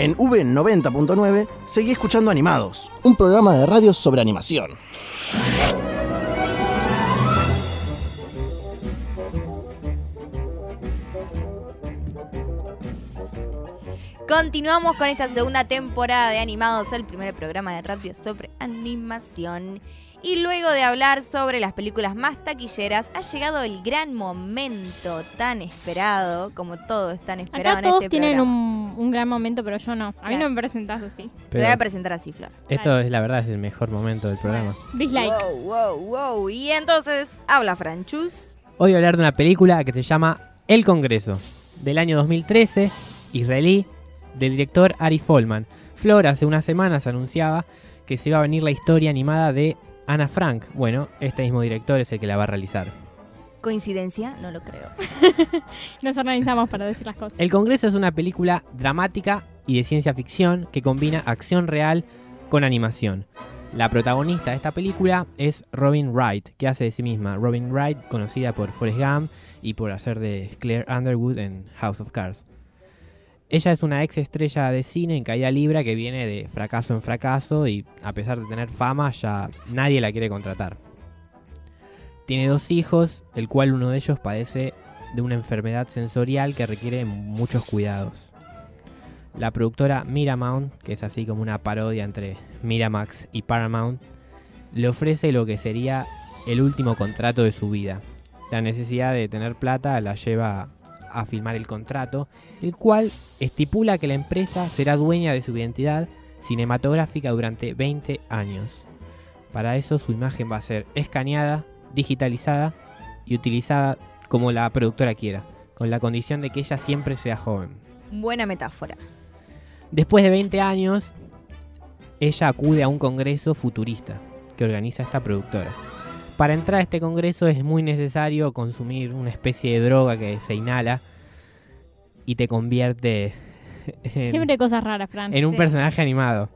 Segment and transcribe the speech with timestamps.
[0.00, 4.70] En V90.9 seguí escuchando Animados, un programa de radio sobre animación.
[14.26, 19.82] Continuamos con esta segunda temporada de Animados, el primer programa de radio sobre animación.
[20.22, 25.62] Y luego de hablar sobre las películas más taquilleras, ha llegado el gran momento tan
[25.62, 29.64] esperado, como todo es tan esperado Acá en todos este tienen un, un gran momento,
[29.64, 30.14] pero yo no.
[30.22, 31.30] A mí no me presentás así.
[31.48, 32.50] Te voy a presentar así, Flor.
[32.68, 34.74] Esto es la verdad, es el mejor momento del programa.
[34.92, 35.32] Dislike.
[35.42, 36.50] Wow, wow, wow.
[36.50, 38.34] Y entonces, habla Franchus.
[38.76, 41.38] Hoy voy a hablar de una película que se llama El Congreso,
[41.82, 42.90] del año 2013,
[43.32, 43.86] israelí,
[44.34, 45.66] del director Ari Folman.
[45.94, 47.64] Flor hace unas semanas anunciaba
[48.06, 49.76] que se iba a venir la historia animada de
[50.10, 50.64] Ana Frank.
[50.74, 52.88] Bueno, este mismo director es el que la va a realizar.
[53.60, 54.36] ¿Coincidencia?
[54.42, 54.88] No lo creo.
[56.02, 57.38] Nos organizamos para decir las cosas.
[57.38, 62.04] El Congreso es una película dramática y de ciencia ficción que combina acción real
[62.48, 63.26] con animación.
[63.72, 67.36] La protagonista de esta película es Robin Wright, que hace de sí misma.
[67.36, 69.30] Robin Wright, conocida por Forrest Gump
[69.62, 72.44] y por hacer de Claire Underwood en House of Cards.
[73.52, 77.02] Ella es una ex estrella de cine en caída libre que viene de fracaso en
[77.02, 80.76] fracaso y a pesar de tener fama ya nadie la quiere contratar.
[82.26, 84.72] Tiene dos hijos, el cual uno de ellos padece
[85.16, 88.30] de una enfermedad sensorial que requiere muchos cuidados.
[89.36, 94.00] La productora Miramount, que es así como una parodia entre Miramax y Paramount,
[94.72, 96.06] le ofrece lo que sería
[96.46, 98.00] el último contrato de su vida.
[98.52, 100.68] La necesidad de tener plata la lleva
[101.12, 102.28] a firmar el contrato,
[102.62, 106.08] el cual estipula que la empresa será dueña de su identidad
[106.42, 108.72] cinematográfica durante 20 años.
[109.52, 112.74] Para eso su imagen va a ser escaneada, digitalizada
[113.26, 115.44] y utilizada como la productora quiera,
[115.74, 117.70] con la condición de que ella siempre sea joven.
[118.12, 118.96] Buena metáfora.
[119.90, 121.12] Después de 20 años,
[122.20, 124.20] ella acude a un congreso futurista
[124.56, 125.70] que organiza esta productora.
[126.40, 130.54] Para entrar a este congreso es muy necesario consumir una especie de droga que se
[130.54, 130.98] inhala
[132.24, 133.34] y te convierte
[134.04, 135.34] en, Siempre cosas raras, Fran.
[135.34, 135.58] en un Sí.
[135.58, 136.48] personaje animado.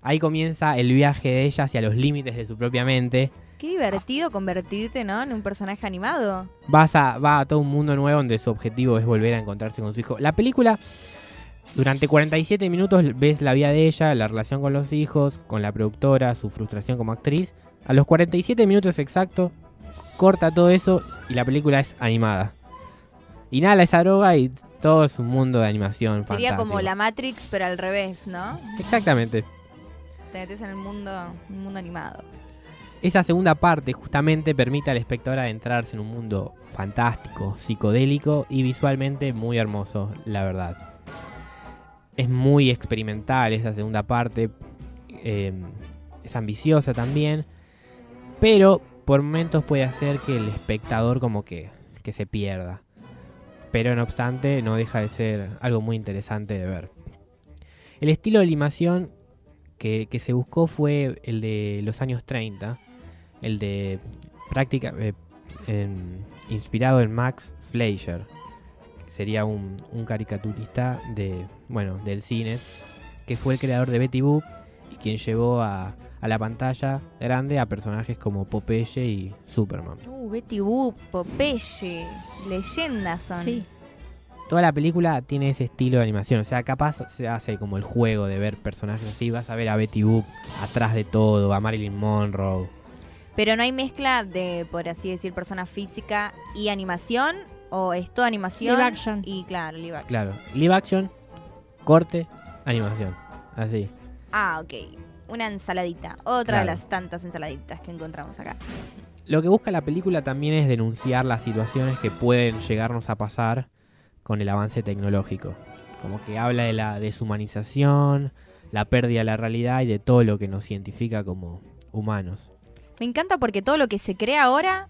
[0.00, 3.30] Ahí comienza el viaje de ella hacia los límites de su propia mente.
[3.58, 5.22] Qué divertido convertirte, ¿no?
[5.22, 6.48] En un personaje animado.
[6.68, 9.82] Vas a, va a todo un mundo nuevo donde su objetivo es volver a encontrarse
[9.82, 10.18] con su hijo.
[10.18, 10.78] La película,
[11.74, 15.72] durante 47 minutos ves la vida de ella, la relación con los hijos, con la
[15.72, 17.52] productora, su frustración como actriz.
[17.86, 19.52] A los 47 minutos exactos,
[20.16, 22.54] corta todo eso y la película es animada.
[23.50, 24.50] Inhala esa droga y
[24.80, 28.58] todo es un mundo de animación Sería como la Matrix, pero al revés, ¿no?
[28.78, 29.44] Exactamente.
[30.32, 31.10] Te metes en el mundo,
[31.48, 32.24] un mundo animado.
[33.02, 39.32] Esa segunda parte justamente permite al espectador adentrarse en un mundo fantástico, psicodélico y visualmente
[39.34, 40.94] muy hermoso, la verdad.
[42.16, 44.48] Es muy experimental esa segunda parte,
[45.22, 45.52] eh,
[46.22, 47.44] es ambiciosa también,
[48.44, 51.70] pero por momentos puede hacer que el espectador como que,
[52.02, 52.82] que se pierda.
[53.72, 56.90] Pero no obstante no deja de ser algo muy interesante de ver.
[58.02, 59.10] El estilo de animación
[59.78, 62.78] que, que se buscó fue el de los años 30,
[63.40, 63.98] el de
[64.50, 65.88] práctica eh,
[66.50, 68.26] inspirado en Max Fleischer,
[69.06, 72.58] sería un, un caricaturista de bueno del cine,
[73.26, 74.44] que fue el creador de Betty Boop
[74.92, 79.98] y quien llevó a, a la pantalla grande a personajes como Popeye y Superman.
[80.06, 82.06] Uh, Betty Boop, Popeye,
[82.48, 83.44] leyendas son.
[83.44, 83.62] Sí.
[84.48, 87.82] Toda la película tiene ese estilo de animación, o sea, capaz se hace como el
[87.82, 90.24] juego de ver personajes así, vas a ver a Betty Boop
[90.62, 92.70] atrás de todo, a Marilyn Monroe.
[93.36, 97.36] Pero no hay mezcla de, por así decir, persona física y animación,
[97.68, 98.76] o es toda animación.
[98.76, 99.22] Live action.
[99.26, 100.08] Y claro, live action.
[100.08, 101.10] Claro, live action,
[101.84, 102.26] corte,
[102.64, 103.14] animación,
[103.56, 103.90] así.
[104.32, 105.04] Ah, ok.
[105.28, 106.16] Una ensaladita.
[106.24, 108.56] Otra de las tantas ensaladitas que encontramos acá.
[109.26, 113.68] Lo que busca la película también es denunciar las situaciones que pueden llegarnos a pasar
[114.22, 115.54] con el avance tecnológico.
[116.02, 118.32] Como que habla de la deshumanización,
[118.70, 121.62] la pérdida de la realidad y de todo lo que nos identifica como
[121.92, 122.50] humanos.
[123.00, 124.88] Me encanta porque todo lo que se crea ahora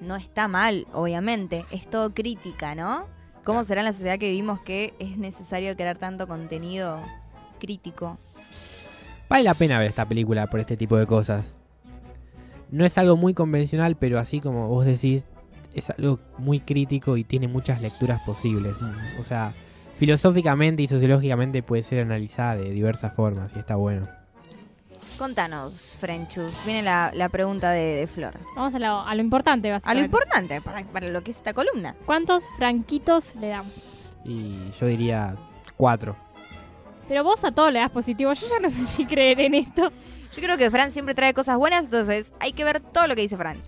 [0.00, 1.64] no está mal, obviamente.
[1.70, 3.06] Es todo crítica, ¿no?
[3.44, 7.00] ¿Cómo será en la sociedad que vivimos que es necesario crear tanto contenido
[7.58, 8.18] crítico?
[9.28, 11.54] Vale la pena ver esta película por este tipo de cosas.
[12.70, 15.24] No es algo muy convencional, pero así como vos decís,
[15.74, 18.74] es algo muy crítico y tiene muchas lecturas posibles.
[19.20, 19.52] O sea,
[19.98, 24.06] filosóficamente y sociológicamente puede ser analizada de diversas formas y está bueno.
[25.18, 26.52] Contanos, Frenchus.
[26.64, 28.32] Viene la, la pregunta de, de Flor.
[28.56, 30.04] Vamos a lo, a lo importante, A lo básicamente.
[30.06, 31.94] importante para, para lo que es esta columna.
[32.06, 33.98] ¿Cuántos franquitos le damos?
[34.24, 35.36] Y yo diría
[35.76, 36.16] cuatro.
[37.12, 38.32] Pero vos a todo le das positivo.
[38.32, 39.92] Yo ya no sé si creer en esto.
[40.34, 43.20] Yo creo que Fran siempre trae cosas buenas, entonces hay que ver todo lo que
[43.20, 43.58] dice Fran.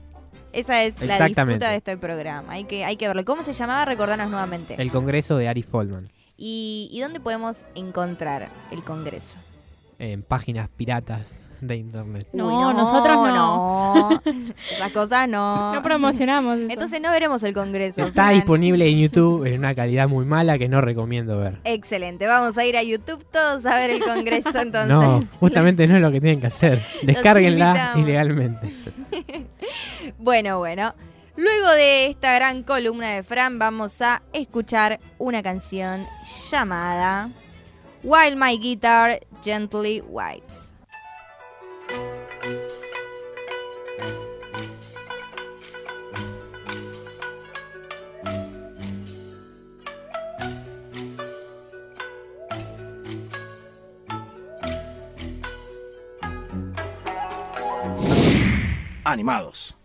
[0.54, 2.54] Esa es la disputa de este programa.
[2.54, 3.22] Hay que, hay que verlo.
[3.26, 3.84] ¿Cómo se llamaba?
[3.84, 4.76] Recordanos nuevamente.
[4.78, 6.08] El congreso de Ari Folman.
[6.38, 9.36] ¿Y, ¿Y dónde podemos encontrar el Congreso?
[9.98, 12.28] En páginas piratas de internet.
[12.32, 14.10] No, nosotros no.
[14.10, 14.22] no.
[14.76, 15.74] Esas cosas no.
[15.74, 16.70] No promocionamos eso.
[16.70, 18.02] Entonces no veremos el Congreso.
[18.02, 18.34] Está Fran.
[18.34, 21.58] disponible en YouTube en una calidad muy mala que no recomiendo ver.
[21.64, 22.26] Excelente.
[22.26, 24.88] Vamos a ir a YouTube todos a ver el Congreso entonces.
[24.88, 26.80] No, justamente no es lo que tienen que hacer.
[27.02, 28.72] Descárguenla ilegalmente.
[30.18, 30.94] Bueno, bueno.
[31.36, 36.06] Luego de esta gran columna de Fran, vamos a escuchar una canción
[36.50, 37.28] llamada
[38.02, 40.73] While My Guitar Gently Whites.
[59.14, 59.76] Animados.